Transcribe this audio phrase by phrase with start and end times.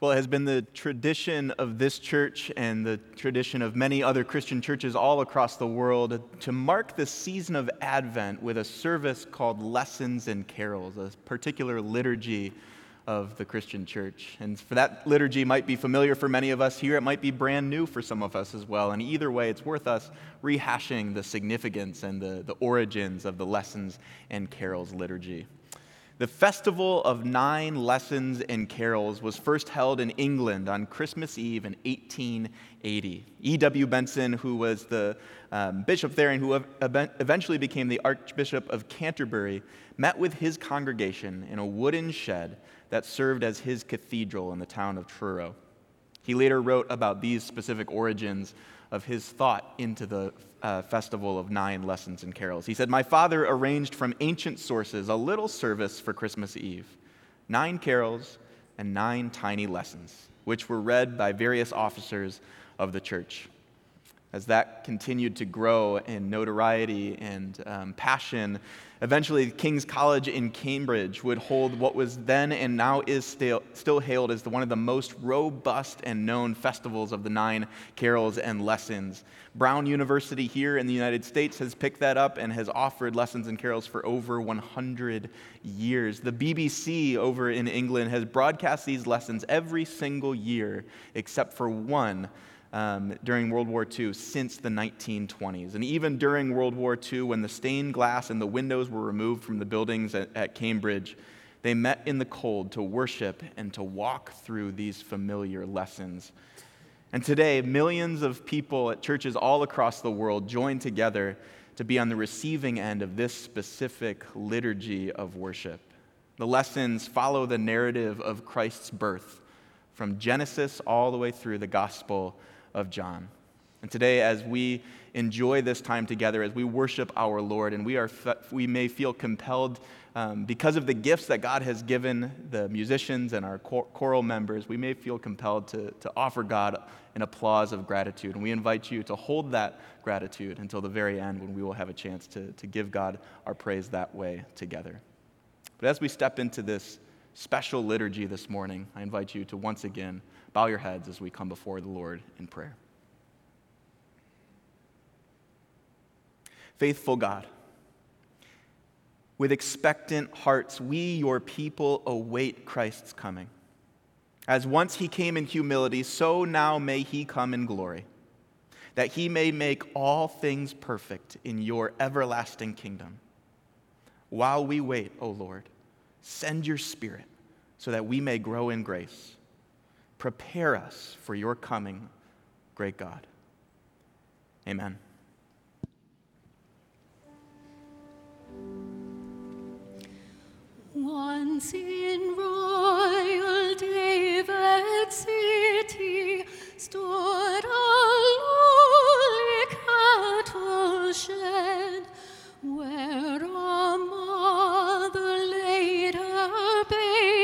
[0.00, 4.22] Well, it has been the tradition of this church and the tradition of many other
[4.22, 9.26] Christian churches all across the world to mark the season of Advent with a service
[9.28, 12.52] called Lessons and Carols, a particular liturgy
[13.08, 14.36] of the Christian church.
[14.38, 17.32] And for that liturgy might be familiar for many of us here, it might be
[17.32, 18.92] brand new for some of us as well.
[18.92, 20.12] And either way, it's worth us
[20.44, 23.98] rehashing the significance and the, the origins of the Lessons
[24.30, 25.48] and Carols liturgy.
[26.18, 31.64] The Festival of Nine Lessons and Carols was first held in England on Christmas Eve
[31.64, 33.24] in 1880.
[33.40, 33.86] E.W.
[33.86, 35.16] Benson, who was the
[35.52, 39.62] um, bishop there and who eventually became the Archbishop of Canterbury,
[39.96, 42.56] met with his congregation in a wooden shed
[42.90, 45.54] that served as his cathedral in the town of Truro.
[46.24, 48.54] He later wrote about these specific origins
[48.90, 52.66] of his thought into the uh, festival of nine lessons and carols.
[52.66, 56.86] He said, My father arranged from ancient sources a little service for Christmas Eve,
[57.48, 58.38] nine carols
[58.76, 62.40] and nine tiny lessons, which were read by various officers
[62.78, 63.48] of the church.
[64.32, 68.60] As that continued to grow in notoriety and um, passion,
[69.00, 74.00] Eventually, King's College in Cambridge would hold what was then and now is still, still
[74.00, 78.38] hailed as the, one of the most robust and known festivals of the nine carols
[78.38, 79.22] and lessons.
[79.54, 83.46] Brown University here in the United States has picked that up and has offered lessons
[83.46, 85.30] and carols for over 100
[85.62, 86.18] years.
[86.18, 90.84] The BBC over in England has broadcast these lessons every single year
[91.14, 92.28] except for one
[92.72, 95.74] um, during World War II since the 1920s.
[95.74, 99.42] And even during World War II, when the stained glass and the windows were removed
[99.44, 101.16] from the buildings at, at Cambridge,
[101.62, 106.32] they met in the cold to worship and to walk through these familiar lessons.
[107.12, 111.38] And today, millions of people at churches all across the world join together
[111.76, 115.80] to be on the receiving end of this specific liturgy of worship.
[116.36, 119.40] The lessons follow the narrative of Christ's birth
[119.94, 122.38] from Genesis all the way through the Gospel
[122.74, 123.28] of John.
[123.82, 124.82] And today, as we
[125.14, 128.10] enjoy this time together, as we worship our Lord, and we, are,
[128.50, 129.80] we may feel compelled
[130.14, 134.68] um, because of the gifts that God has given the musicians and our choral members,
[134.68, 136.82] we may feel compelled to, to offer God
[137.14, 138.34] an applause of gratitude.
[138.34, 141.72] And we invite you to hold that gratitude until the very end when we will
[141.72, 145.00] have a chance to, to give God our praise that way together.
[145.78, 146.98] But as we step into this
[147.34, 150.20] special liturgy this morning, I invite you to once again
[150.52, 152.76] bow your heads as we come before the Lord in prayer.
[156.78, 157.46] Faithful God,
[159.36, 163.48] with expectant hearts, we, your people, await Christ's coming.
[164.46, 168.04] As once he came in humility, so now may he come in glory,
[168.94, 173.20] that he may make all things perfect in your everlasting kingdom.
[174.30, 175.64] While we wait, O Lord,
[176.20, 177.24] send your Spirit
[177.78, 179.36] so that we may grow in grace
[180.18, 182.08] Prepare us for your coming,
[182.74, 183.26] great God.
[184.66, 184.98] Amen.
[190.92, 196.44] Once in royal David's city
[196.76, 197.84] stood a
[198.42, 202.02] lowly cattle shed
[202.62, 207.37] where a mother laid her baby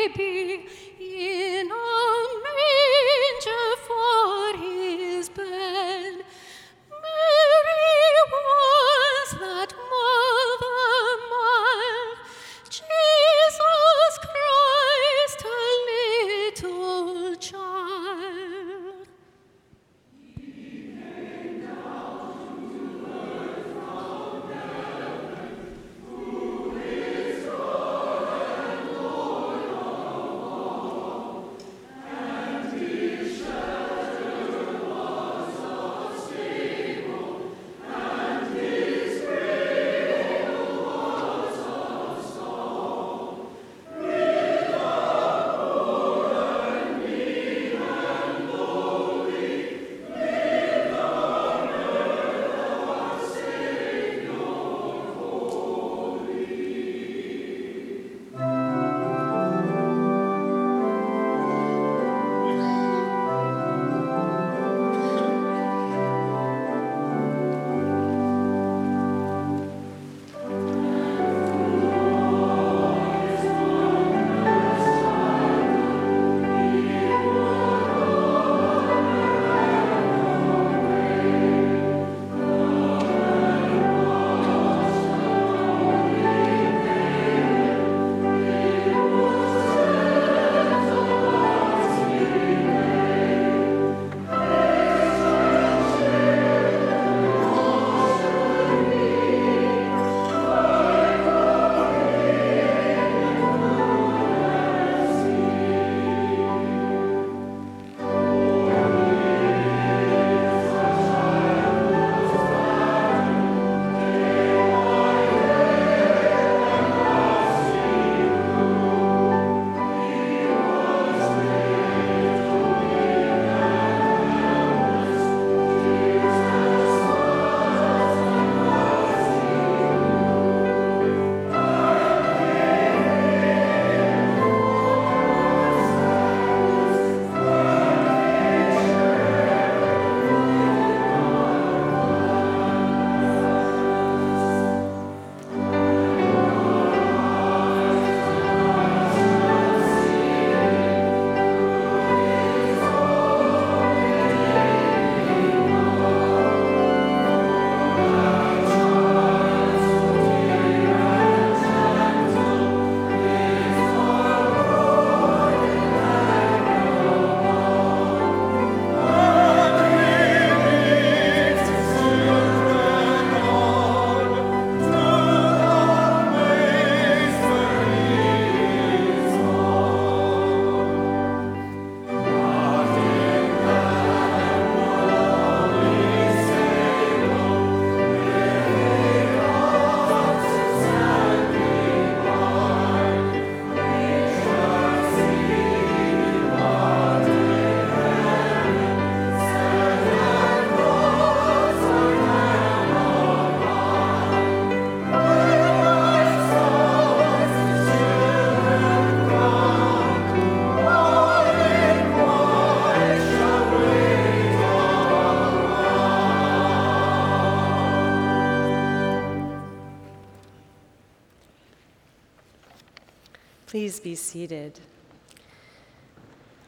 [223.74, 224.78] Please be seated.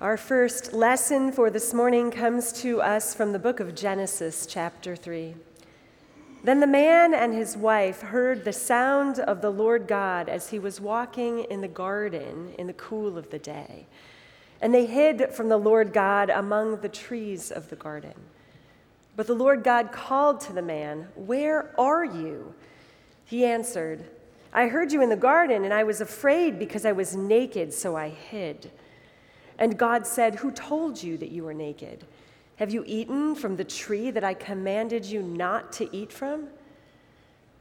[0.01, 4.97] Our first lesson for this morning comes to us from the book of Genesis, chapter
[4.97, 5.37] 3.
[6.43, 10.59] Then the man and his wife heard the sound of the Lord God as he
[10.59, 13.87] was walking in the garden in the cool of the day.
[14.61, 18.15] And they hid from the Lord God among the trees of the garden.
[19.15, 22.53] But the Lord God called to the man, Where are you?
[23.25, 24.07] He answered,
[24.57, 27.95] I heard you in the garden, and I was afraid because I was naked, so
[27.95, 28.71] I hid.
[29.59, 32.07] And God said, Who told you that you were naked?
[32.57, 36.49] Have you eaten from the tree that I commanded you not to eat from?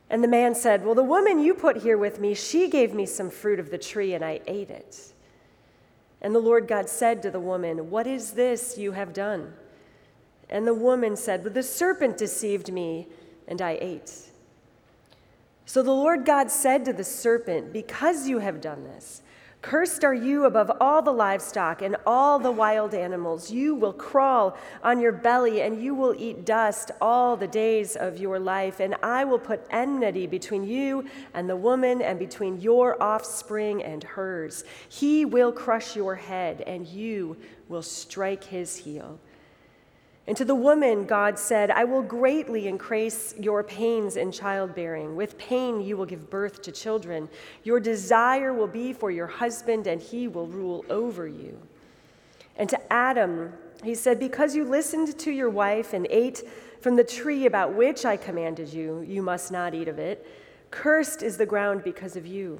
[0.09, 3.05] And the man said, Well, the woman you put here with me, she gave me
[3.05, 5.11] some fruit of the tree, and I ate it.
[6.21, 9.51] And the Lord God said to the woman, What is this you have done?
[10.49, 13.09] And the woman said, Well, the serpent deceived me,
[13.49, 14.13] and I ate.
[15.65, 19.21] So the Lord God said to the serpent, Because you have done this,
[19.65, 23.49] Cursed are you above all the livestock and all the wild animals.
[23.49, 28.19] You will crawl on your belly and you will eat dust all the days of
[28.19, 28.79] your life.
[28.79, 34.03] And I will put enmity between you and the woman and between your offspring and
[34.03, 34.65] hers.
[34.87, 37.35] He will crush your head and you
[37.67, 39.19] will strike his heel.
[40.27, 45.15] And to the woman, God said, I will greatly increase your pains in childbearing.
[45.15, 47.29] With pain, you will give birth to children.
[47.63, 51.59] Your desire will be for your husband, and he will rule over you.
[52.57, 53.53] And to Adam,
[53.83, 56.41] he said, Because you listened to your wife and ate
[56.81, 60.25] from the tree about which I commanded you, you must not eat of it.
[60.71, 62.59] Cursed is the ground because of you.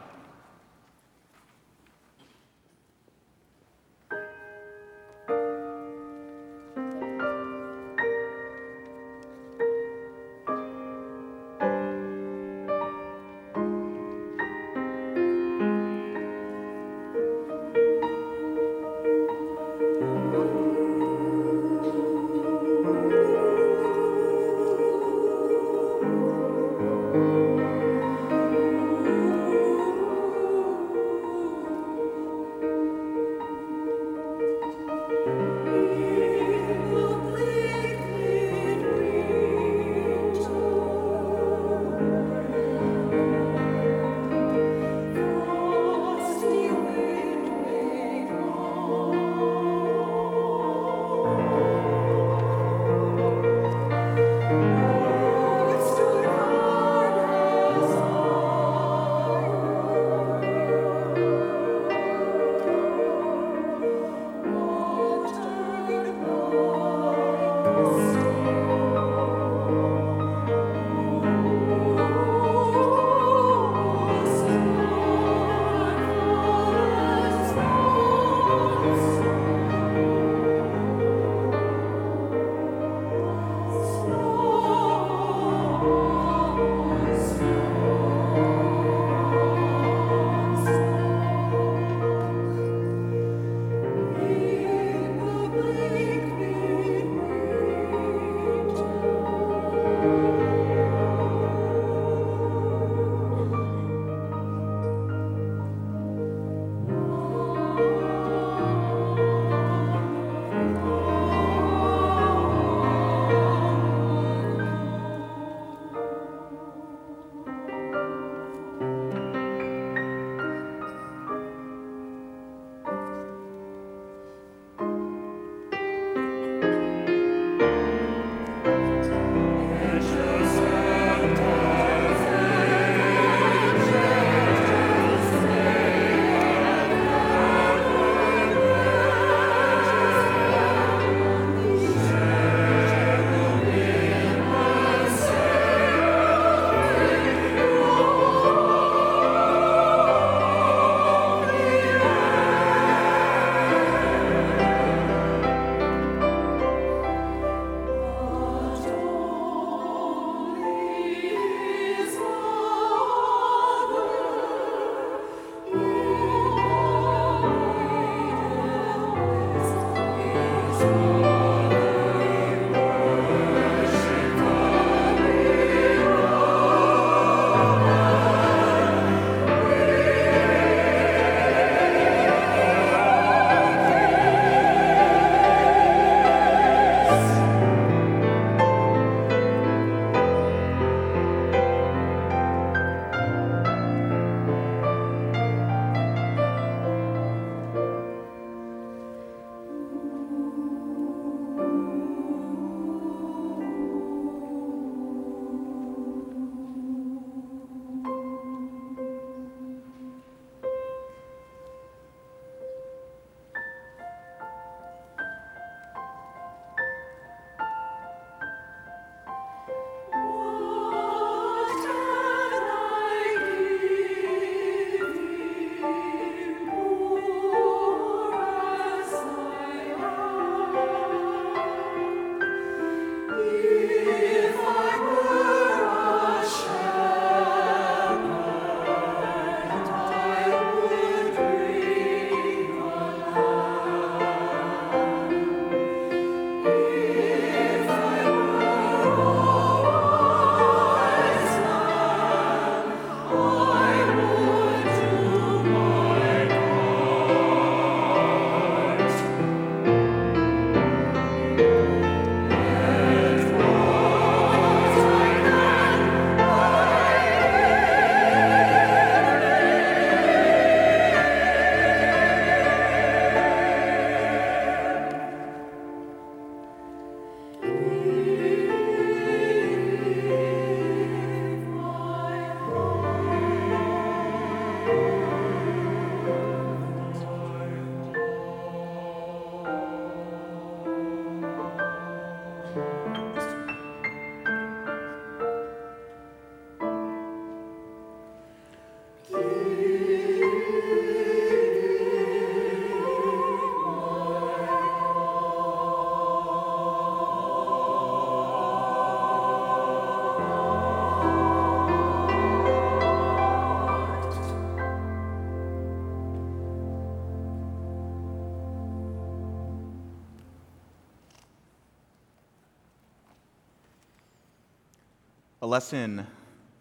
[325.71, 326.27] Lesson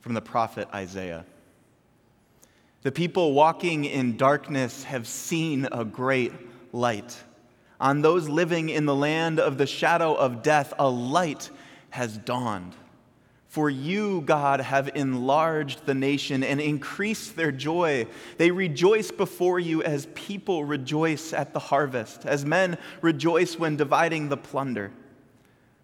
[0.00, 1.25] from the prophet Isaiah.
[2.82, 6.32] The people walking in darkness have seen a great
[6.73, 7.16] light.
[7.80, 11.50] On those living in the land of the shadow of death, a light
[11.90, 12.75] has dawned.
[13.47, 18.09] For you, God, have enlarged the nation and increased their joy.
[18.38, 24.30] They rejoice before you as people rejoice at the harvest, as men rejoice when dividing
[24.30, 24.90] the plunder.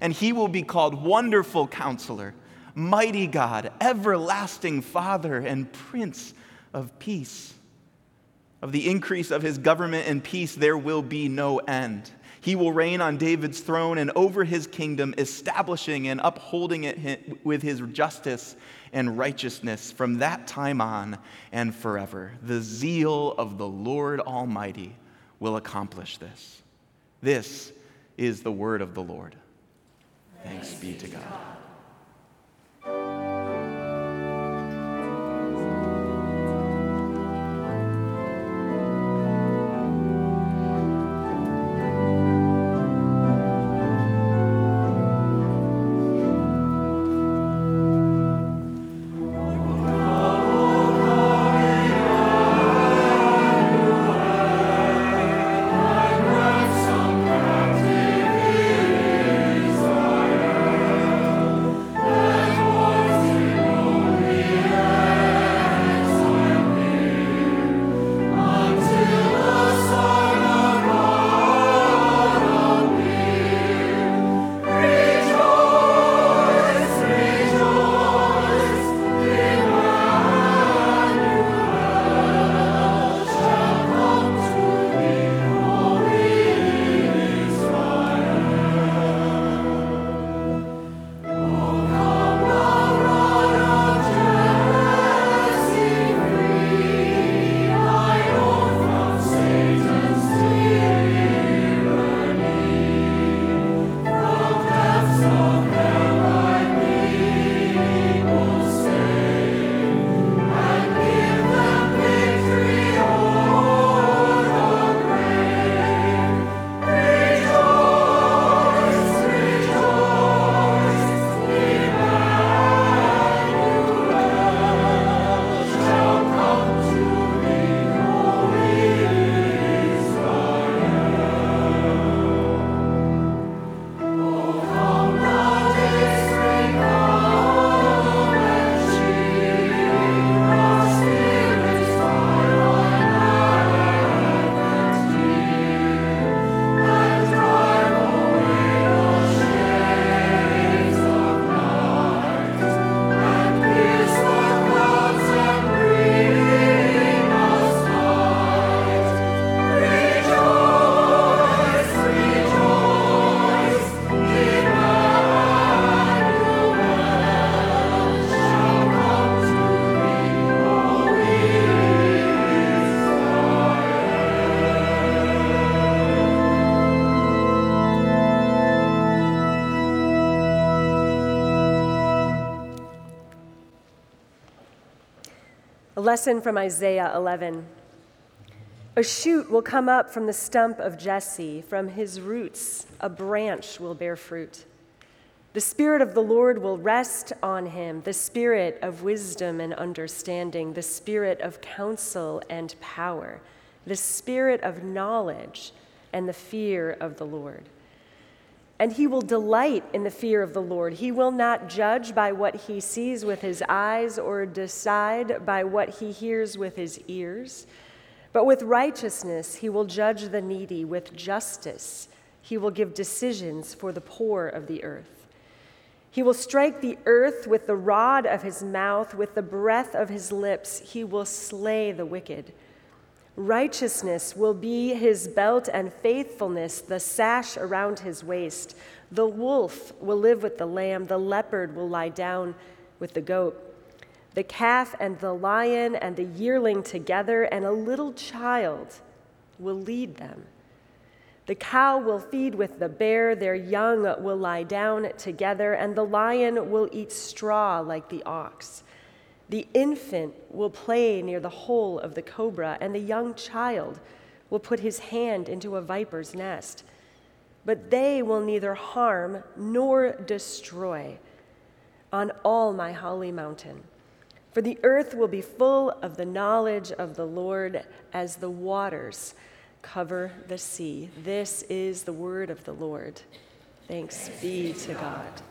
[0.00, 2.34] and he will be called Wonderful Counselor,
[2.74, 6.34] Mighty God, Everlasting Father, and Prince
[6.72, 7.54] of Peace.
[8.60, 12.10] Of the increase of his government and peace, there will be no end.
[12.40, 17.62] He will reign on David's throne and over his kingdom, establishing and upholding it with
[17.62, 18.56] his justice
[18.92, 21.18] and righteousness from that time on
[21.52, 22.32] and forever.
[22.42, 24.96] The zeal of the Lord Almighty
[25.40, 26.62] will accomplish this.
[27.20, 27.72] This
[28.16, 29.36] is the word of the Lord.
[30.44, 31.58] Thanks be to God.
[186.08, 187.66] Lesson from Isaiah 11.
[188.96, 193.78] A shoot will come up from the stump of Jesse, from his roots, a branch
[193.78, 194.64] will bear fruit.
[195.52, 200.72] The Spirit of the Lord will rest on him the Spirit of wisdom and understanding,
[200.72, 203.42] the Spirit of counsel and power,
[203.86, 205.72] the Spirit of knowledge
[206.14, 207.68] and the fear of the Lord
[208.78, 210.94] and he will delight in the fear of the Lord.
[210.94, 215.88] He will not judge by what he sees with his eyes or decide by what
[215.98, 217.66] he hears with his ears.
[218.32, 220.84] But with righteousness, he will judge the needy.
[220.84, 222.08] With justice,
[222.40, 225.26] he will give decisions for the poor of the earth.
[226.10, 230.08] He will strike the earth with the rod of his mouth, with the breath of
[230.08, 232.52] his lips, he will slay the wicked.
[233.38, 238.76] Righteousness will be his belt and faithfulness the sash around his waist.
[239.12, 242.56] The wolf will live with the lamb, the leopard will lie down
[242.98, 243.54] with the goat.
[244.34, 249.00] the calf and the lion and the yearling together, and a little child
[249.58, 250.44] will lead them.
[251.46, 256.04] The cow will feed with the bear, their young will lie down together, and the
[256.04, 258.84] lion will eat straw like the ox.
[259.48, 263.98] The infant will play near the hole of the cobra, and the young child
[264.50, 266.84] will put his hand into a viper's nest.
[267.64, 271.18] But they will neither harm nor destroy
[272.12, 273.82] on all my holy mountain.
[274.52, 279.34] For the earth will be full of the knowledge of the Lord as the waters
[279.82, 281.10] cover the sea.
[281.22, 283.20] This is the word of the Lord.
[283.86, 285.42] Thanks be to God.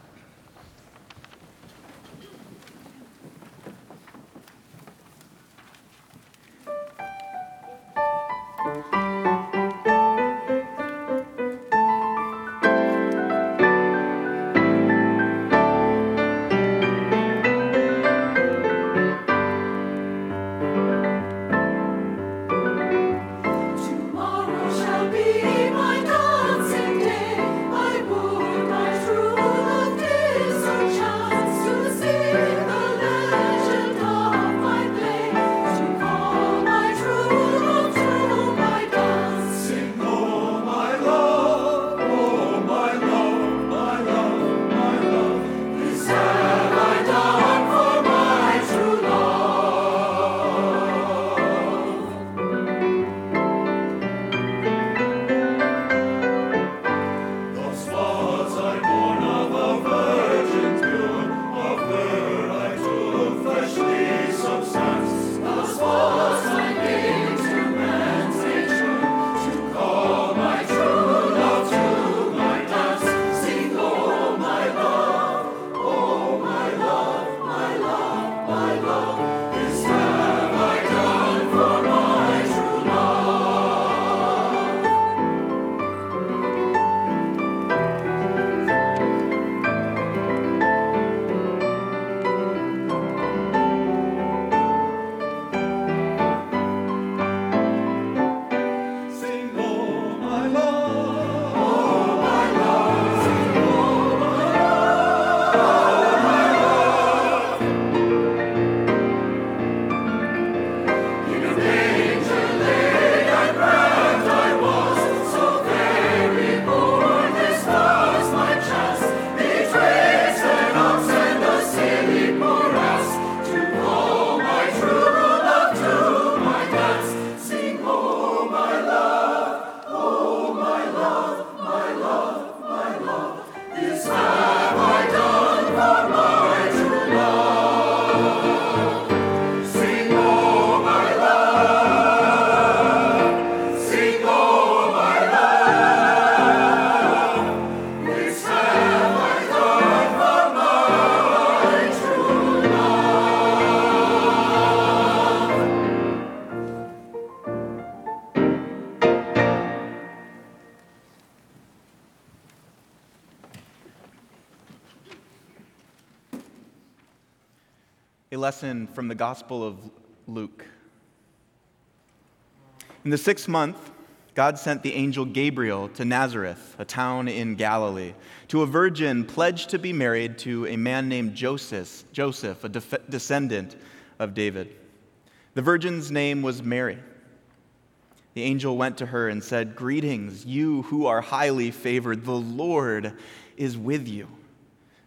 [78.57, 79.36] Love, my
[168.47, 169.77] lesson from the Gospel of
[170.25, 170.65] Luke.
[173.03, 173.91] In the sixth month,
[174.35, 178.13] God sent the angel Gabriel to Nazareth, a town in Galilee,
[178.47, 183.09] to a virgin pledged to be married to a man named Joseph, Joseph, a def-
[183.09, 183.75] descendant
[184.17, 184.73] of David.
[185.53, 186.99] The virgin's name was Mary.
[188.33, 193.11] The angel went to her and said, Greetings, you who are highly favored, the Lord
[193.57, 194.29] is with you.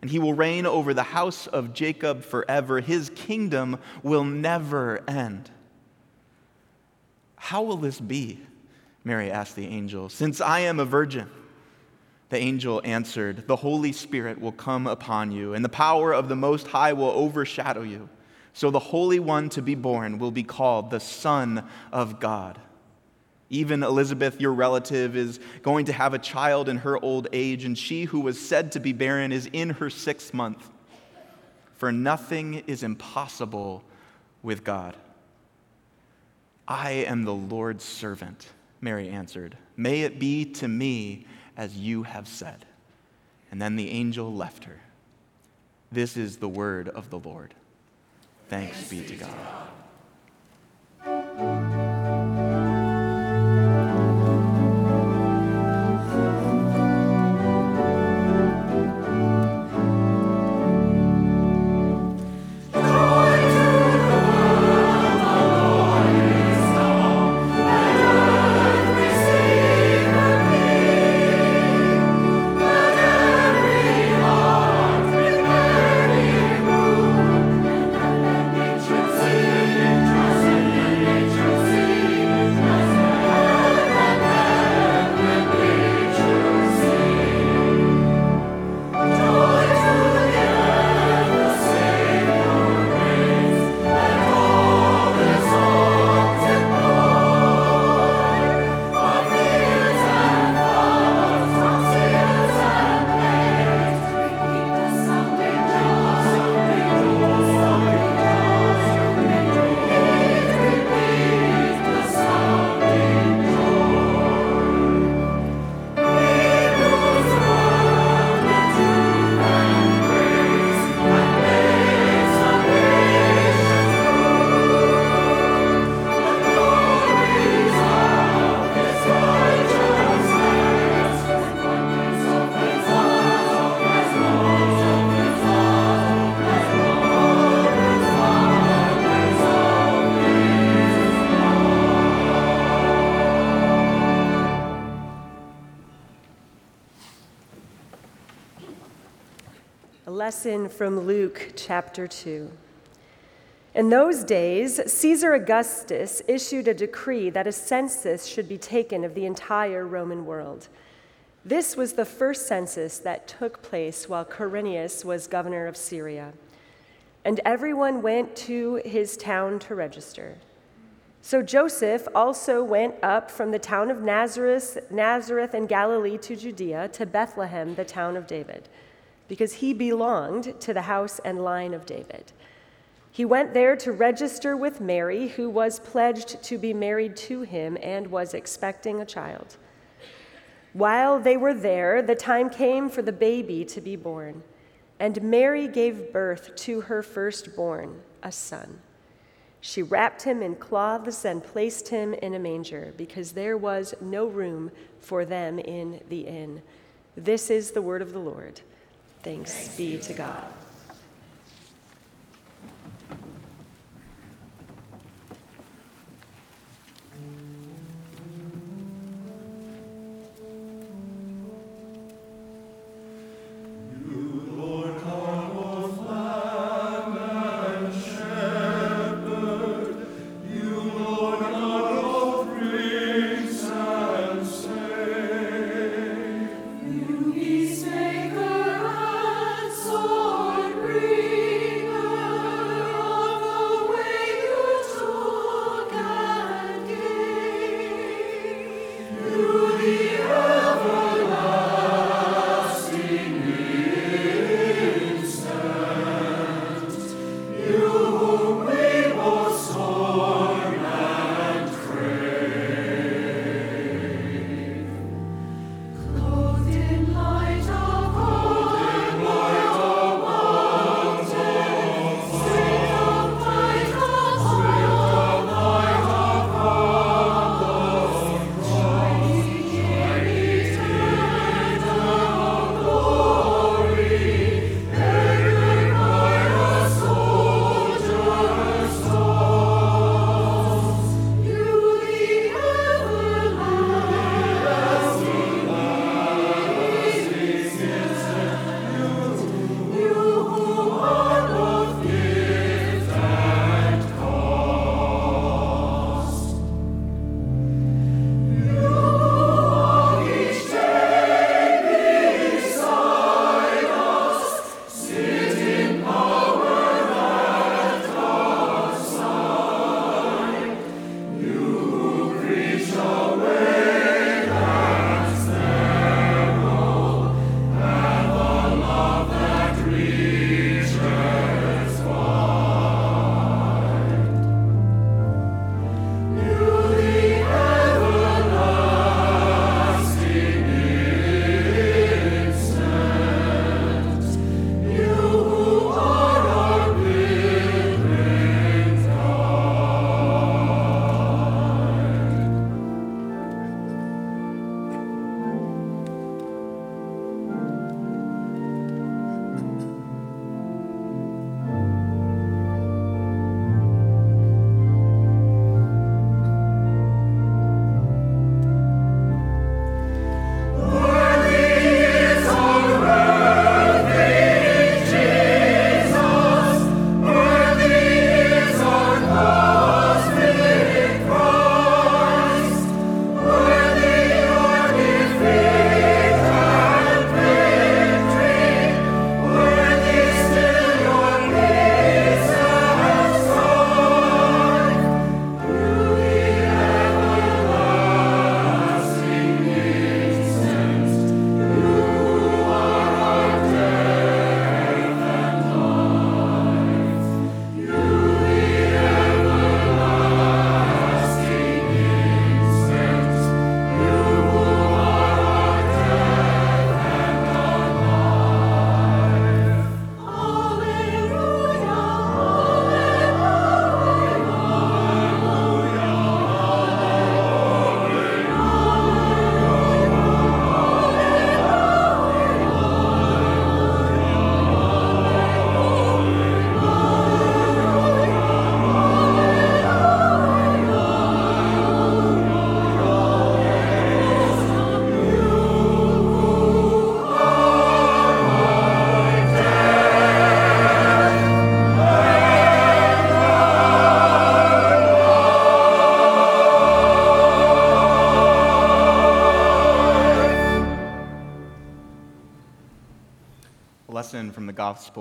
[0.00, 2.80] and he will reign over the house of Jacob forever.
[2.80, 5.50] His kingdom will never end.
[7.36, 8.40] How will this be?
[9.04, 11.28] Mary asked the angel, since I am a virgin.
[12.28, 16.36] The angel answered, The Holy Spirit will come upon you, and the power of the
[16.36, 18.08] Most High will overshadow you.
[18.52, 22.60] So the Holy One to be born will be called the Son of God.
[23.50, 27.76] Even Elizabeth, your relative, is going to have a child in her old age, and
[27.76, 30.70] she who was said to be barren is in her sixth month.
[31.76, 33.82] For nothing is impossible
[34.42, 34.96] with God.
[36.68, 38.48] I am the Lord's servant,
[38.80, 39.56] Mary answered.
[39.76, 42.64] May it be to me as you have said.
[43.50, 44.80] And then the angel left her.
[45.90, 47.54] This is the word of the Lord.
[48.48, 49.16] Thanks be to
[51.04, 51.69] God.
[150.30, 152.52] Lesson from Luke chapter 2.
[153.74, 159.16] In those days, Caesar Augustus issued a decree that a census should be taken of
[159.16, 160.68] the entire Roman world.
[161.44, 166.32] This was the first census that took place while Quirinius was governor of Syria.
[167.24, 170.36] And everyone went to his town to register.
[171.22, 176.86] So Joseph also went up from the town of Nazareth, Nazareth in Galilee to Judea
[176.92, 178.68] to Bethlehem, the town of David,
[179.30, 182.32] because he belonged to the house and line of David.
[183.12, 187.78] He went there to register with Mary, who was pledged to be married to him
[187.80, 189.56] and was expecting a child.
[190.72, 194.42] While they were there, the time came for the baby to be born,
[194.98, 198.80] and Mary gave birth to her firstborn, a son.
[199.60, 204.26] She wrapped him in cloths and placed him in a manger because there was no
[204.26, 206.62] room for them in the inn.
[207.16, 208.62] This is the word of the Lord.
[209.22, 210.59] Thanks, be to God.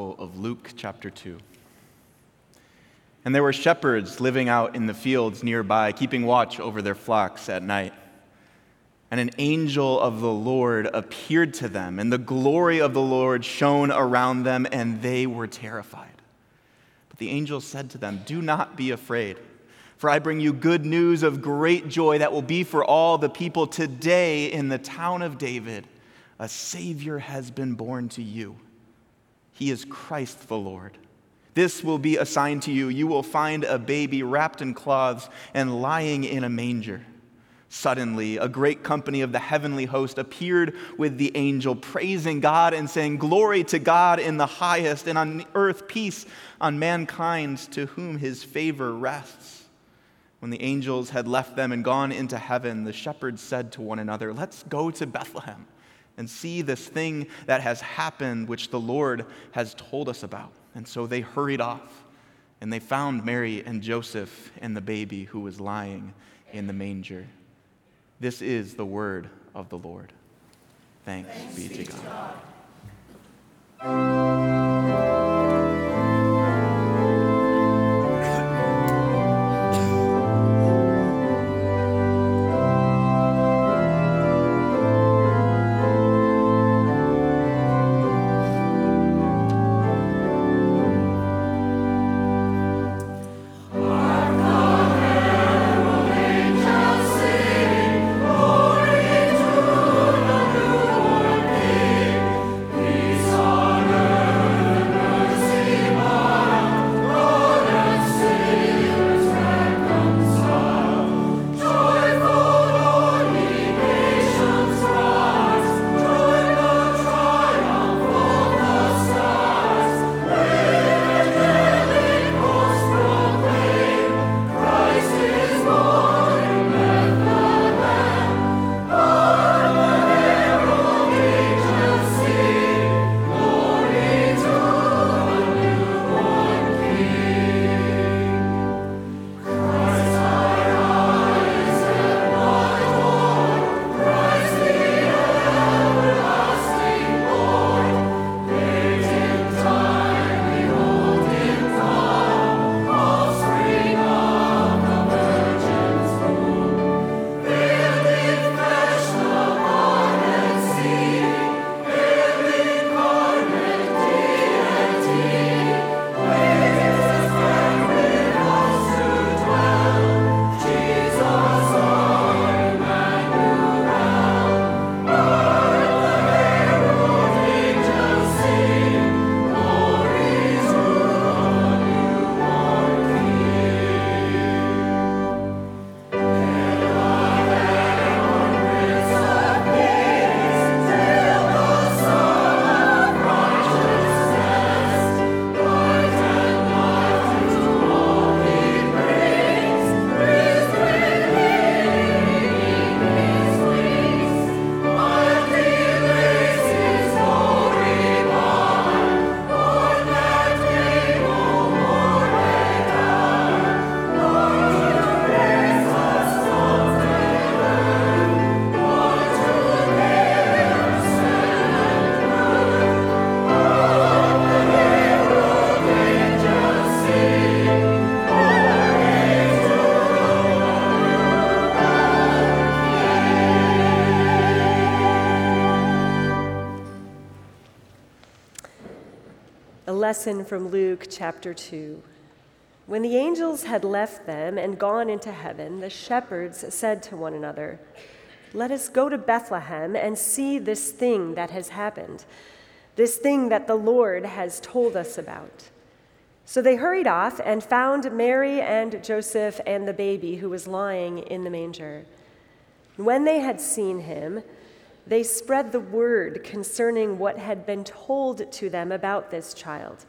[0.10, 1.38] Gospel of Luke, chapter 2.
[3.26, 7.48] And there were shepherds living out in the fields nearby, keeping watch over their flocks
[7.48, 7.94] at night.
[9.12, 13.46] And an angel of the Lord appeared to them, and the glory of the Lord
[13.46, 16.22] shone around them, and they were terrified.
[17.10, 19.38] But the angel said to them, Do not be afraid,
[19.98, 23.30] for I bring you good news of great joy that will be for all the
[23.30, 23.68] people.
[23.68, 25.86] Today, in the town of David,
[26.40, 28.56] a Savior has been born to you.
[29.60, 30.98] He is Christ the Lord.
[31.54, 32.88] This will be a sign to you.
[32.88, 37.06] You will find a baby wrapped in cloths and lying in a manger.
[37.68, 42.90] Suddenly, a great company of the heavenly host appeared with the angel, praising God and
[42.90, 46.26] saying, Glory to God in the highest, and on earth peace
[46.62, 49.66] on mankind to whom his favor rests.
[50.40, 54.00] When the angels had left them and gone into heaven, the shepherds said to one
[54.00, 55.68] another, Let's go to Bethlehem
[56.20, 60.52] and see this thing that has happened, which the Lord has told us about.
[60.76, 62.04] And so they hurried off,
[62.62, 66.14] and they found Mary and Joseph and the baby who was lying
[66.52, 67.26] in the manger.
[68.20, 70.12] This is the word of the Lord.
[71.06, 72.34] Thanks, Thanks be to God.
[73.82, 75.49] God.
[240.20, 242.04] Lesson from Luke chapter 2.
[242.88, 247.34] When the angels had left them and gone into heaven, the shepherds said to one
[247.34, 247.80] another,
[248.54, 252.26] Let us go to Bethlehem and see this thing that has happened,
[252.98, 255.70] this thing that the Lord has told us about.
[256.44, 261.20] So they hurried off and found Mary and Joseph and the baby who was lying
[261.20, 262.06] in the manger.
[262.98, 264.44] When they had seen him,
[265.10, 270.06] they spread the word concerning what had been told to them about this child,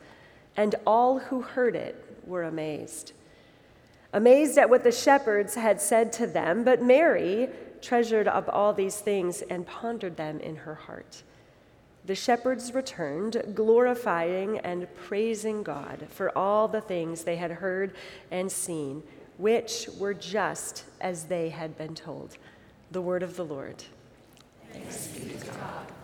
[0.57, 3.13] and all who heard it were amazed.
[4.13, 7.49] Amazed at what the shepherds had said to them, but Mary
[7.81, 11.23] treasured up all these things and pondered them in her heart.
[12.05, 17.95] The shepherds returned, glorifying and praising God for all the things they had heard
[18.31, 19.03] and seen,
[19.39, 22.37] which were just as they had been told.
[22.91, 23.85] The word of the Lord.
[24.73, 26.00] Thanks be to God.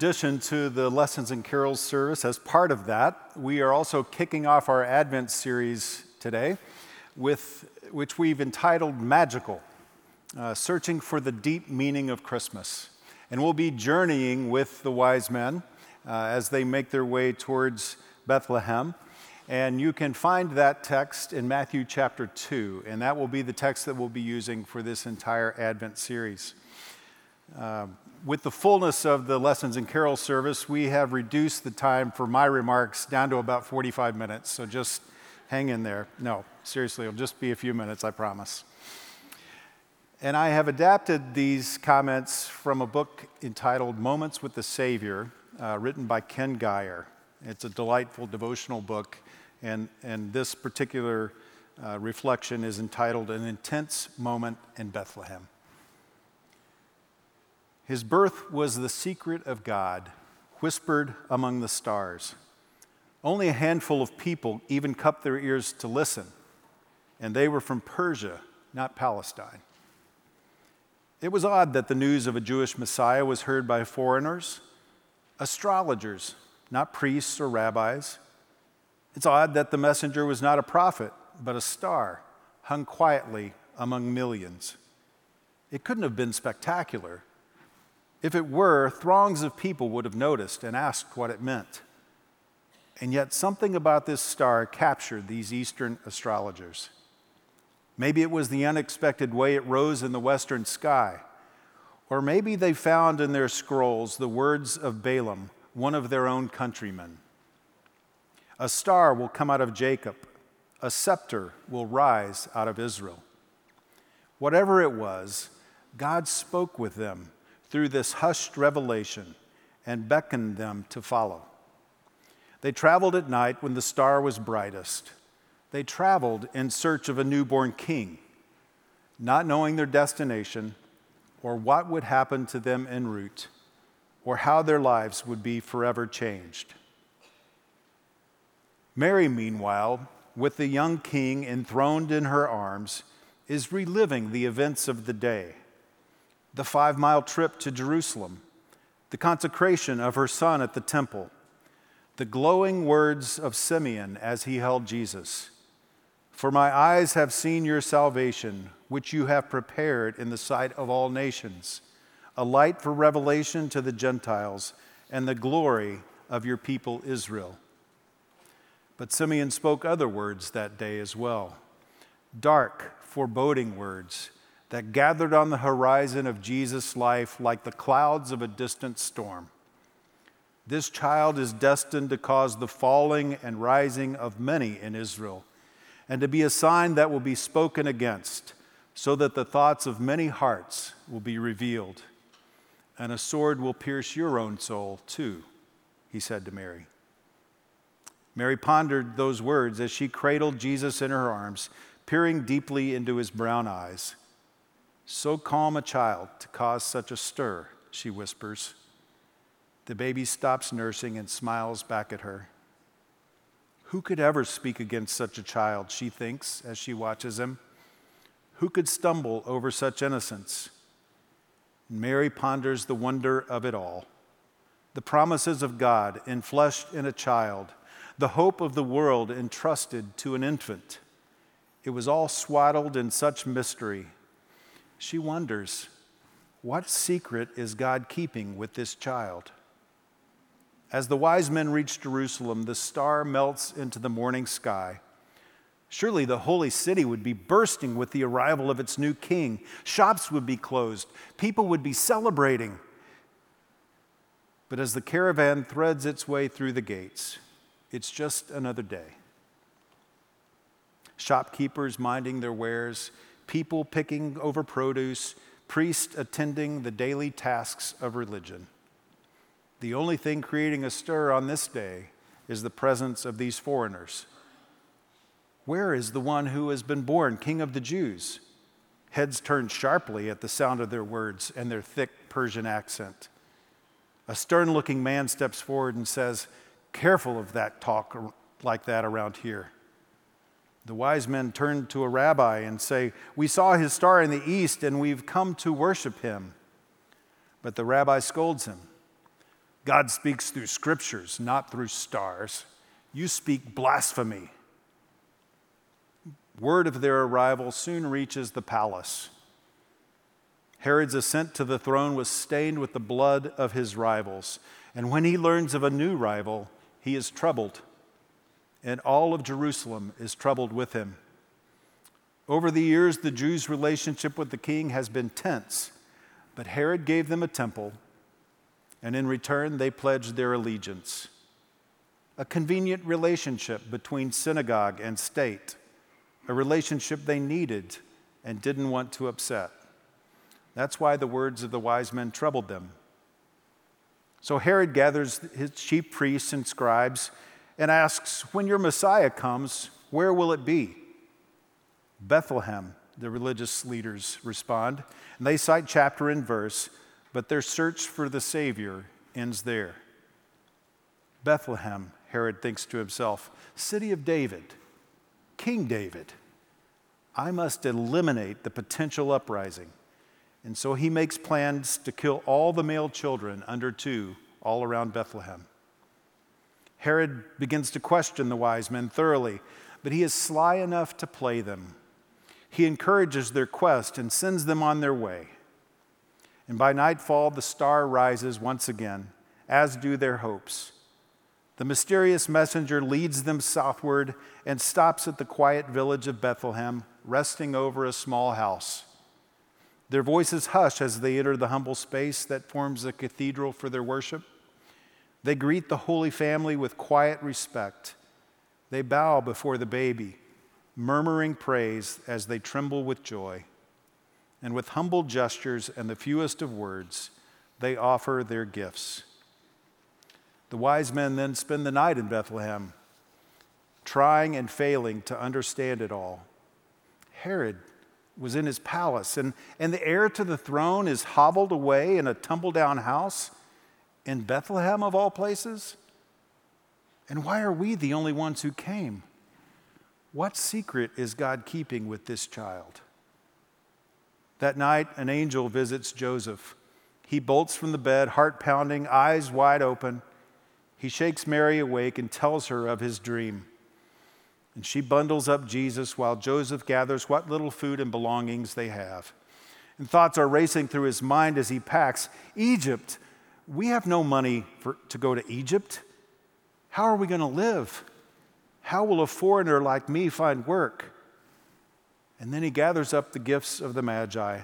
[0.00, 4.46] Addition to the Lessons and Carols service, as part of that, we are also kicking
[4.46, 6.56] off our Advent series today,
[7.16, 9.60] with, which we've entitled Magical
[10.38, 12.88] uh, Searching for the Deep Meaning of Christmas.
[13.30, 15.62] And we'll be journeying with the wise men
[16.08, 18.94] uh, as they make their way towards Bethlehem.
[19.50, 23.52] And you can find that text in Matthew chapter 2, and that will be the
[23.52, 26.54] text that we'll be using for this entire Advent series.
[27.54, 27.88] Uh,
[28.24, 32.26] with the fullness of the lessons and carol service, we have reduced the time for
[32.26, 34.50] my remarks down to about 45 minutes.
[34.50, 35.02] So just
[35.48, 36.06] hang in there.
[36.18, 38.64] No, seriously, it'll just be a few minutes, I promise.
[40.22, 45.78] And I have adapted these comments from a book entitled Moments with the Savior, uh,
[45.80, 47.06] written by Ken Gire.
[47.46, 49.16] It's a delightful devotional book,
[49.62, 51.32] and, and this particular
[51.82, 55.48] uh, reflection is entitled An Intense Moment in Bethlehem.
[57.90, 60.12] His birth was the secret of God,
[60.60, 62.36] whispered among the stars.
[63.24, 66.28] Only a handful of people even cupped their ears to listen,
[67.18, 69.58] and they were from Persia, not Palestine.
[71.20, 74.60] It was odd that the news of a Jewish Messiah was heard by foreigners,
[75.40, 76.36] astrologers,
[76.70, 78.20] not priests or rabbis.
[79.16, 81.12] It's odd that the messenger was not a prophet,
[81.42, 82.22] but a star,
[82.62, 84.76] hung quietly among millions.
[85.72, 87.24] It couldn't have been spectacular
[88.22, 91.80] if it were, throngs of people would have noticed and asked what it meant.
[93.00, 96.90] And yet, something about this star captured these Eastern astrologers.
[97.96, 101.20] Maybe it was the unexpected way it rose in the western sky.
[102.10, 106.48] Or maybe they found in their scrolls the words of Balaam, one of their own
[106.48, 107.18] countrymen
[108.58, 110.16] A star will come out of Jacob,
[110.82, 113.22] a scepter will rise out of Israel.
[114.38, 115.48] Whatever it was,
[115.96, 117.30] God spoke with them
[117.70, 119.34] through this hushed revelation
[119.86, 121.42] and beckoned them to follow.
[122.60, 125.12] They traveled at night when the star was brightest.
[125.70, 128.18] They traveled in search of a newborn king,
[129.18, 130.74] not knowing their destination
[131.42, 133.46] or what would happen to them en route
[134.24, 136.74] or how their lives would be forever changed.
[138.94, 143.04] Mary, meanwhile, with the young king enthroned in her arms,
[143.48, 145.54] is reliving the events of the day
[146.54, 148.42] the five mile trip to Jerusalem,
[149.10, 151.30] the consecration of her son at the temple,
[152.16, 155.50] the glowing words of Simeon as he held Jesus
[156.30, 160.90] For my eyes have seen your salvation, which you have prepared in the sight of
[160.90, 161.82] all nations,
[162.36, 164.74] a light for revelation to the Gentiles
[165.10, 167.58] and the glory of your people Israel.
[168.96, 171.56] But Simeon spoke other words that day as well
[172.38, 174.30] dark, foreboding words
[174.70, 179.48] that gathered on the horizon of Jesus' life like the clouds of a distant storm.
[180.66, 185.44] This child is destined to cause the falling and rising of many in Israel,
[186.08, 188.54] and to be a sign that will be spoken against,
[188.94, 192.02] so that the thoughts of many hearts will be revealed.
[192.98, 195.42] And a sword will pierce your own soul, too,
[196.12, 196.86] he said to Mary.
[198.36, 201.70] Mary pondered those words as she cradled Jesus in her arms,
[202.06, 204.14] peering deeply into his brown eyes.
[205.12, 208.74] So calm a child to cause such a stir, she whispers.
[209.86, 212.48] The baby stops nursing and smiles back at her.
[213.86, 217.58] Who could ever speak against such a child, she thinks as she watches him?
[218.58, 220.70] Who could stumble over such innocence?
[221.90, 224.06] Mary ponders the wonder of it all
[224.94, 227.72] the promises of God enfleshed in a child,
[228.16, 231.00] the hope of the world entrusted to an infant.
[231.82, 234.06] It was all swaddled in such mystery
[235.00, 235.88] she wonders
[236.62, 239.50] what secret is God keeping with this child?
[240.92, 245.00] As the wise men reach Jerusalem, the star melts into the morning sky.
[245.88, 249.60] Surely the holy city would be bursting with the arrival of its new king.
[249.84, 252.78] Shops would be closed, people would be celebrating.
[254.68, 257.38] But as the caravan threads its way through the gates,
[257.90, 259.14] it's just another day.
[261.16, 263.10] Shopkeepers minding their wares,
[263.50, 265.34] people picking over produce,
[265.66, 268.68] priests attending the daily tasks of religion.
[269.80, 272.10] The only thing creating a stir on this day
[272.46, 274.26] is the presence of these foreigners.
[275.64, 278.38] Where is the one who has been born King of the Jews?
[279.10, 283.28] Heads turn sharply at the sound of their words and their thick Persian accent.
[284.28, 286.46] A stern looking man steps forward and says,
[286.92, 288.32] Careful of that talk
[288.62, 289.72] like that around here.
[290.86, 294.42] The wise men turn to a rabbi and say, We saw his star in the
[294.48, 296.54] east and we've come to worship him.
[297.62, 298.80] But the rabbi scolds him.
[299.84, 302.64] God speaks through scriptures, not through stars.
[303.12, 304.50] You speak blasphemy.
[306.58, 309.30] Word of their arrival soon reaches the palace.
[310.78, 314.60] Herod's ascent to the throne was stained with the blood of his rivals.
[314.94, 316.70] And when he learns of a new rival,
[317.00, 317.82] he is troubled
[318.82, 321.16] and all of Jerusalem is troubled with him.
[322.48, 325.92] Over the years, the Jews' relationship with the king has been tense,
[326.54, 327.92] but Herod gave them a temple,
[329.02, 331.28] and in return, they pledged their allegiance.
[332.36, 335.76] A convenient relationship between synagogue and state,
[336.48, 337.98] a relationship they needed
[338.44, 339.70] and didn't want to upset.
[340.74, 342.90] That's why the words of the wise men troubled them.
[344.40, 347.30] So Herod gathers his chief priests and scribes
[347.80, 350.94] and asks, When your Messiah comes, where will it be?
[352.20, 355.02] Bethlehem, the religious leaders respond.
[355.38, 356.90] And they cite chapter and verse,
[357.32, 359.96] but their search for the Savior ends there.
[361.42, 364.74] Bethlehem, Herod thinks to himself, city of David,
[365.56, 366.34] King David.
[367.34, 369.90] I must eliminate the potential uprising.
[370.62, 375.14] And so he makes plans to kill all the male children under two all around
[375.14, 375.64] Bethlehem.
[377.00, 379.60] Herod begins to question the wise men thoroughly,
[380.02, 381.94] but he is sly enough to play them.
[382.68, 385.48] He encourages their quest and sends them on their way.
[386.68, 389.32] And by nightfall, the star rises once again,
[389.66, 390.92] as do their hopes.
[391.78, 394.34] The mysterious messenger leads them southward
[394.66, 399.04] and stops at the quiet village of Bethlehem, resting over a small house.
[400.10, 404.02] Their voices hush as they enter the humble space that forms a cathedral for their
[404.02, 404.42] worship.
[405.42, 408.14] They greet the Holy Family with quiet respect.
[408.90, 410.36] They bow before the baby,
[410.96, 413.64] murmuring praise as they tremble with joy.
[414.62, 417.30] And with humble gestures and the fewest of words,
[417.78, 419.22] they offer their gifts.
[420.68, 422.92] The wise men then spend the night in Bethlehem,
[424.04, 426.44] trying and failing to understand it all.
[427.32, 427.78] Herod
[428.36, 432.26] was in his palace, and, and the heir to the throne is hobbled away in
[432.26, 433.50] a tumble down house
[434.24, 435.96] in Bethlehem, of all places?
[437.28, 439.22] And why are we the only ones who came?
[440.32, 443.00] What secret is God keeping with this child?
[444.58, 446.76] That night, an angel visits Joseph.
[447.26, 450.22] He bolts from the bed, heart pounding, eyes wide open.
[450.98, 453.64] he shakes Mary awake and tells her of his dream.
[454.74, 459.32] And she bundles up Jesus while Joseph gathers what little food and belongings they have.
[459.98, 463.18] And thoughts are racing through his mind as he packs Egypt.
[463.72, 466.00] We have no money for, to go to Egypt.
[466.88, 468.04] How are we going to live?
[468.82, 471.12] How will a foreigner like me find work?
[472.40, 474.62] And then he gathers up the gifts of the Magi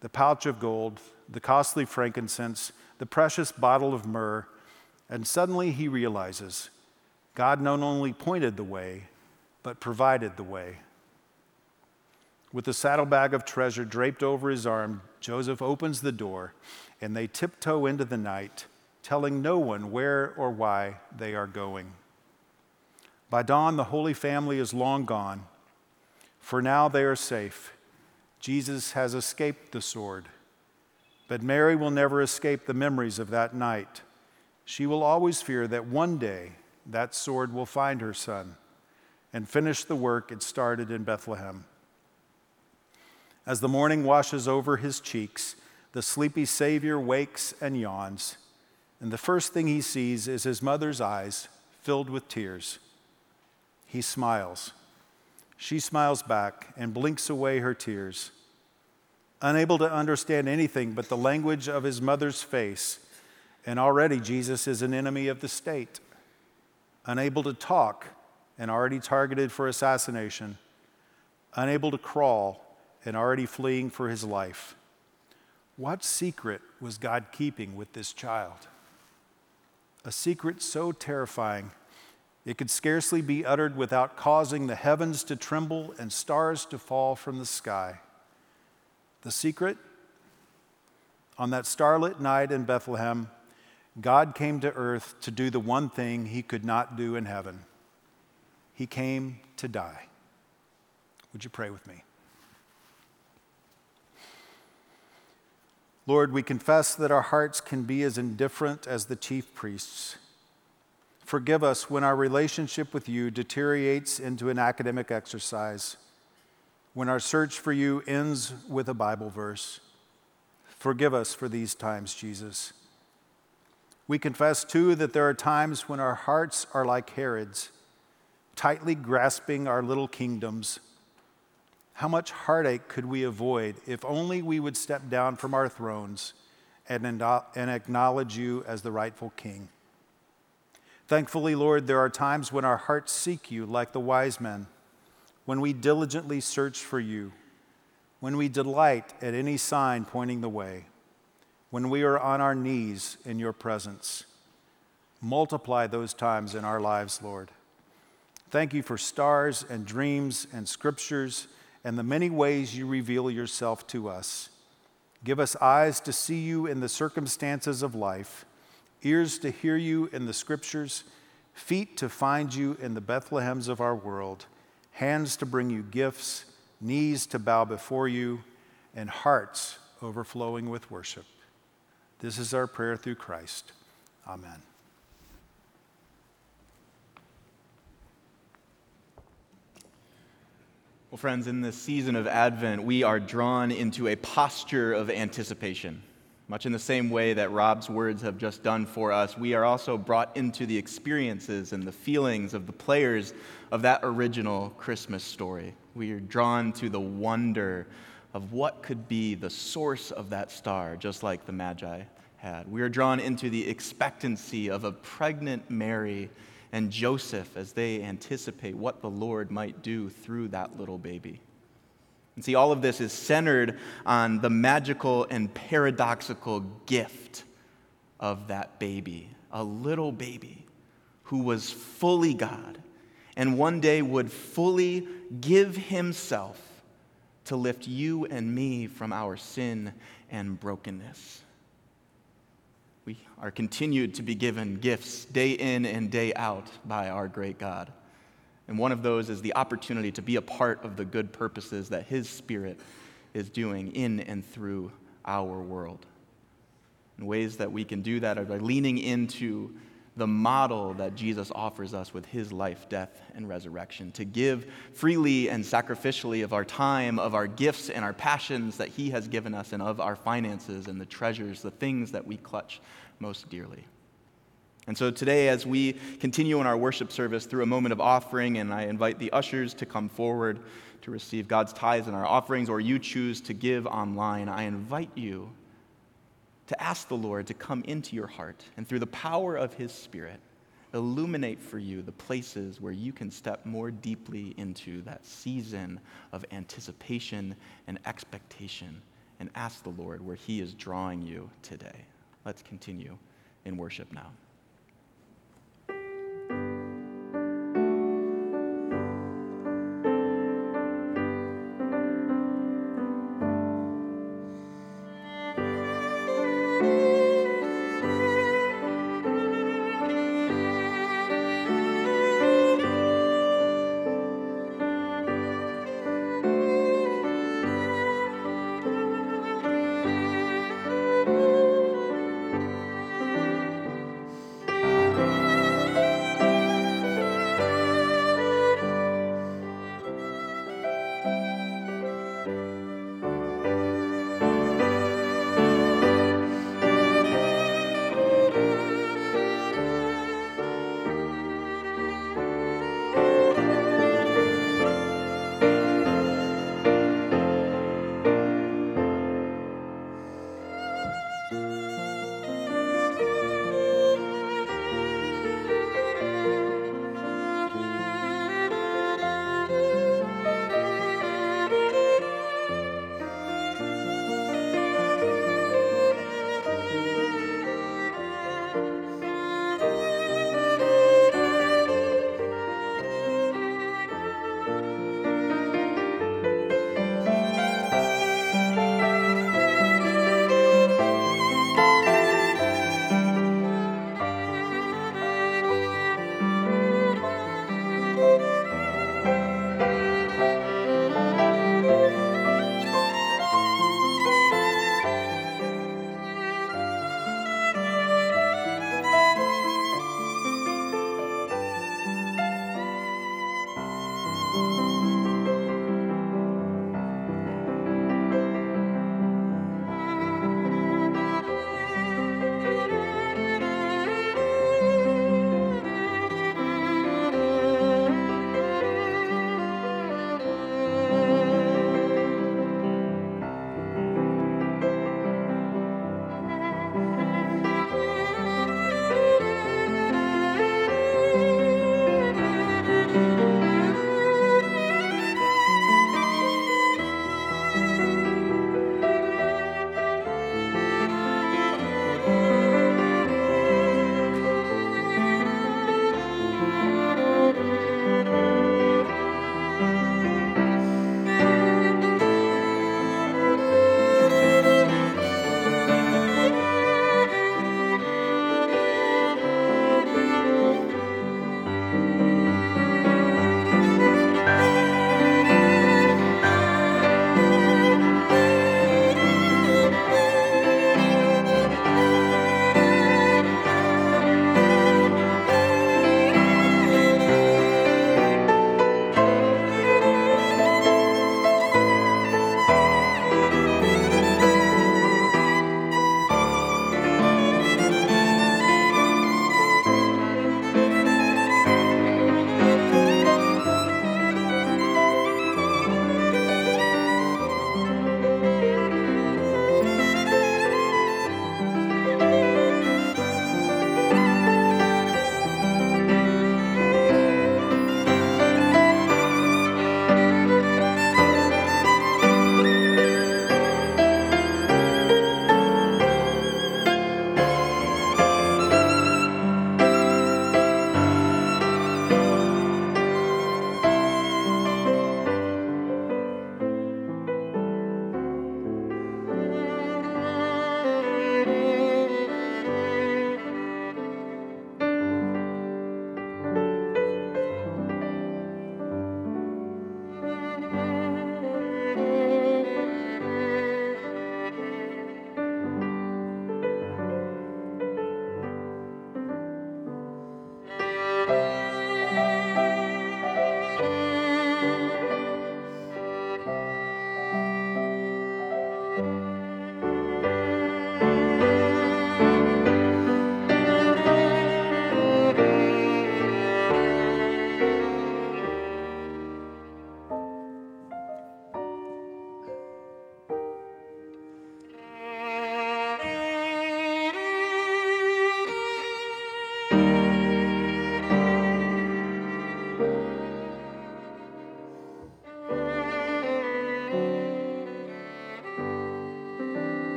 [0.00, 4.46] the pouch of gold, the costly frankincense, the precious bottle of myrrh,
[5.10, 6.70] and suddenly he realizes
[7.34, 9.08] God not only pointed the way,
[9.64, 10.78] but provided the way.
[12.52, 16.54] With the saddlebag of treasure draped over his arm, Joseph opens the door,
[17.00, 18.66] and they tiptoe into the night,
[19.02, 21.92] telling no one where or why they are going.
[23.30, 25.44] By dawn, the Holy Family is long gone.
[26.40, 27.74] For now, they are safe.
[28.40, 30.28] Jesus has escaped the sword.
[31.28, 34.02] But Mary will never escape the memories of that night.
[34.64, 36.52] She will always fear that one day
[36.86, 38.56] that sword will find her son
[39.32, 41.64] and finish the work it started in Bethlehem.
[43.46, 45.56] As the morning washes over his cheeks,
[45.92, 48.36] the sleepy Savior wakes and yawns,
[49.00, 51.48] and the first thing he sees is his mother's eyes
[51.82, 52.78] filled with tears.
[53.86, 54.72] He smiles.
[55.56, 58.30] She smiles back and blinks away her tears.
[59.40, 62.98] Unable to understand anything but the language of his mother's face,
[63.64, 66.00] and already Jesus is an enemy of the state.
[67.06, 68.08] Unable to talk
[68.58, 70.58] and already targeted for assassination.
[71.54, 72.64] Unable to crawl
[73.04, 74.74] and already fleeing for his life.
[75.78, 78.66] What secret was God keeping with this child?
[80.04, 81.70] A secret so terrifying
[82.44, 87.14] it could scarcely be uttered without causing the heavens to tremble and stars to fall
[87.14, 88.00] from the sky.
[89.22, 89.76] The secret?
[91.38, 93.30] On that starlit night in Bethlehem,
[94.00, 97.60] God came to earth to do the one thing he could not do in heaven.
[98.74, 100.06] He came to die.
[101.32, 102.02] Would you pray with me?
[106.08, 110.16] Lord, we confess that our hearts can be as indifferent as the chief priests.
[111.20, 115.98] Forgive us when our relationship with you deteriorates into an academic exercise,
[116.94, 119.80] when our search for you ends with a Bible verse.
[120.78, 122.72] Forgive us for these times, Jesus.
[124.06, 127.68] We confess, too, that there are times when our hearts are like Herod's,
[128.56, 130.80] tightly grasping our little kingdoms.
[131.98, 136.32] How much heartache could we avoid if only we would step down from our thrones
[136.88, 139.68] and, and acknowledge you as the rightful king?
[141.08, 144.68] Thankfully, Lord, there are times when our hearts seek you like the wise men,
[145.44, 147.32] when we diligently search for you,
[148.20, 150.84] when we delight at any sign pointing the way,
[151.70, 154.22] when we are on our knees in your presence.
[155.20, 157.50] Multiply those times in our lives, Lord.
[158.50, 161.48] Thank you for stars and dreams and scriptures
[161.84, 164.50] and the many ways you reveal yourself to us.
[165.24, 168.44] Give us eyes to see you in the circumstances of life
[169.02, 171.04] ears to hear you in the scriptures,
[171.54, 174.46] feet to find you in the Bethlehems of our world,
[174.92, 176.44] hands to bring you gifts,
[176.80, 178.40] knees to bow before you,
[178.94, 181.24] and hearts overflowing with worship.
[182.20, 183.72] This is our prayer through Christ.
[184.26, 184.62] Amen.
[191.18, 196.00] Well, friends, in this season of Advent, we are drawn into a posture of anticipation.
[196.46, 199.64] Much in the same way that Rob's words have just done for us, we are
[199.64, 203.34] also brought into the experiences and the feelings of the players
[203.72, 205.74] of that original Christmas story.
[205.96, 207.88] We are drawn to the wonder
[208.32, 212.02] of what could be the source of that star, just like the Magi
[212.36, 212.70] had.
[212.70, 216.30] We are drawn into the expectancy of a pregnant Mary
[216.72, 221.40] and Joseph as they anticipate what the Lord might do through that little baby.
[222.36, 227.44] And see, all of this is centered on the magical and paradoxical gift
[228.20, 230.64] of that baby, a little baby
[231.24, 232.78] who was fully God
[233.38, 235.06] and one day would fully
[235.40, 236.60] give himself
[237.44, 239.92] to lift you and me from our sin
[240.28, 241.42] and brokenness.
[243.08, 247.58] We are continued to be given gifts day in and day out by our great
[247.58, 247.90] God.
[248.68, 251.88] And one of those is the opportunity to be a part of the good purposes
[251.88, 252.78] that His Spirit
[253.32, 254.92] is doing in and through
[255.24, 256.04] our world.
[257.16, 259.70] And ways that we can do that are by leaning into
[260.18, 265.48] the model that Jesus offers us with his life, death, and resurrection, to give freely
[265.48, 269.54] and sacrificially of our time, of our gifts and our passions that he has given
[269.54, 272.80] us, and of our finances and the treasures, the things that we clutch
[273.20, 273.84] most dearly.
[274.88, 278.58] And so today, as we continue in our worship service through a moment of offering,
[278.58, 280.58] and I invite the ushers to come forward
[281.02, 285.10] to receive God's tithes and our offerings, or you choose to give online, I invite
[285.14, 285.50] you
[286.68, 289.90] to ask the Lord to come into your heart and through the power of His
[289.90, 290.38] Spirit,
[290.94, 295.98] illuminate for you the places where you can step more deeply into that season
[296.32, 297.54] of anticipation
[297.86, 299.02] and expectation
[299.40, 302.04] and ask the Lord where He is drawing you today.
[302.44, 303.16] Let's continue
[303.64, 304.30] in worship now.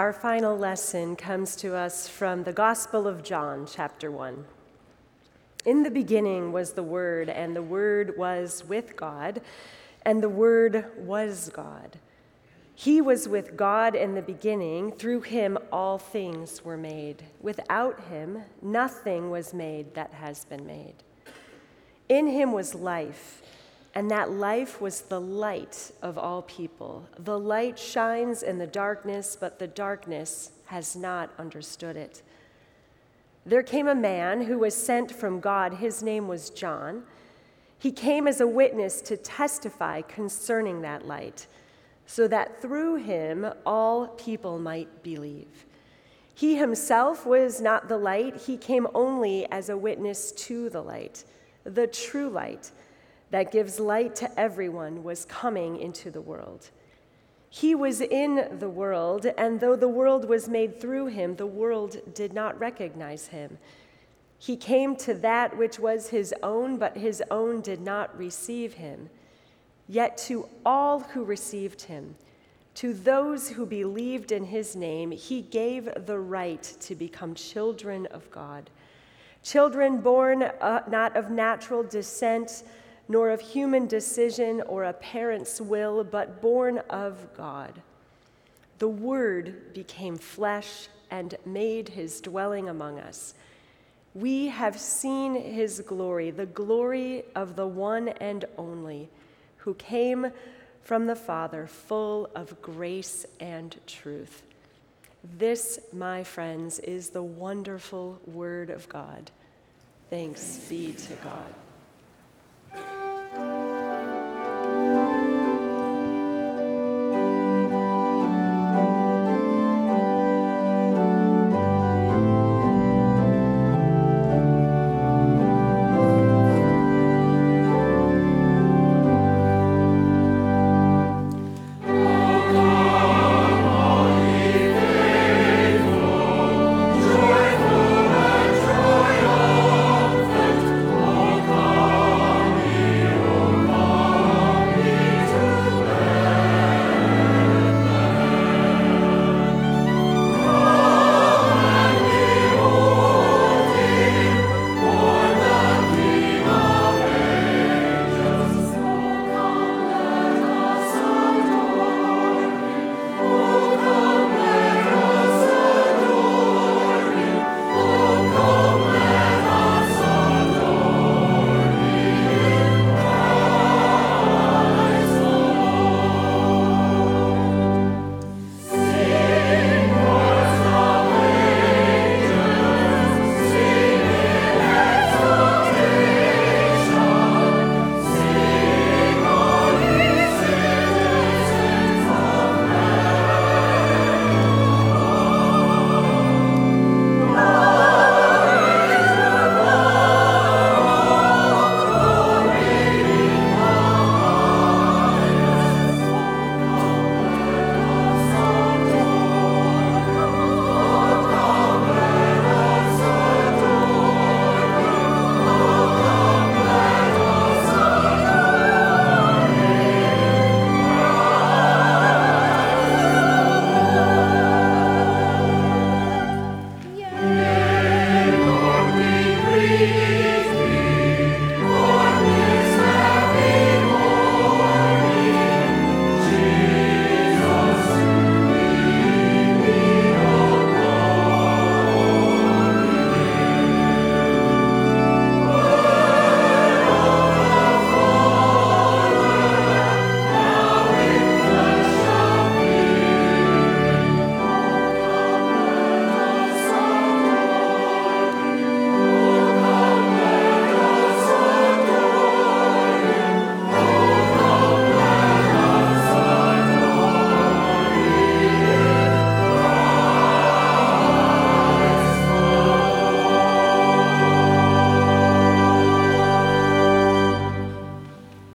[0.00, 4.46] Our final lesson comes to us from the Gospel of John, chapter 1.
[5.66, 9.42] In the beginning was the Word, and the Word was with God,
[10.00, 11.98] and the Word was God.
[12.74, 14.92] He was with God in the beginning.
[14.92, 17.24] Through him, all things were made.
[17.42, 20.94] Without him, nothing was made that has been made.
[22.08, 23.42] In him was life,
[23.94, 27.08] and that life was the light of all people.
[27.18, 32.22] The light shines in the darkness, but the darkness has not understood it.
[33.44, 35.74] There came a man who was sent from God.
[35.74, 37.02] His name was John.
[37.78, 41.46] He came as a witness to testify concerning that light
[42.06, 45.66] so that through him all people might believe.
[46.34, 51.24] He himself was not the light, he came only as a witness to the light.
[51.64, 52.70] The true light
[53.30, 56.70] that gives light to everyone was coming into the world.
[57.48, 61.96] He was in the world, and though the world was made through him, the world
[62.14, 63.58] did not recognize him.
[64.38, 69.10] He came to that which was his own, but his own did not receive him.
[69.88, 72.14] Yet to all who received him,
[72.76, 78.30] to those who believed in his name, he gave the right to become children of
[78.30, 78.70] God.
[79.42, 82.62] Children born uh, not of natural descent,
[83.10, 87.82] nor of human decision or a parent's will, but born of God.
[88.78, 93.34] The Word became flesh and made his dwelling among us.
[94.14, 99.08] We have seen his glory, the glory of the one and only
[99.56, 100.30] who came
[100.84, 104.44] from the Father, full of grace and truth.
[105.36, 109.32] This, my friends, is the wonderful Word of God.
[110.10, 111.54] Thanks be to God.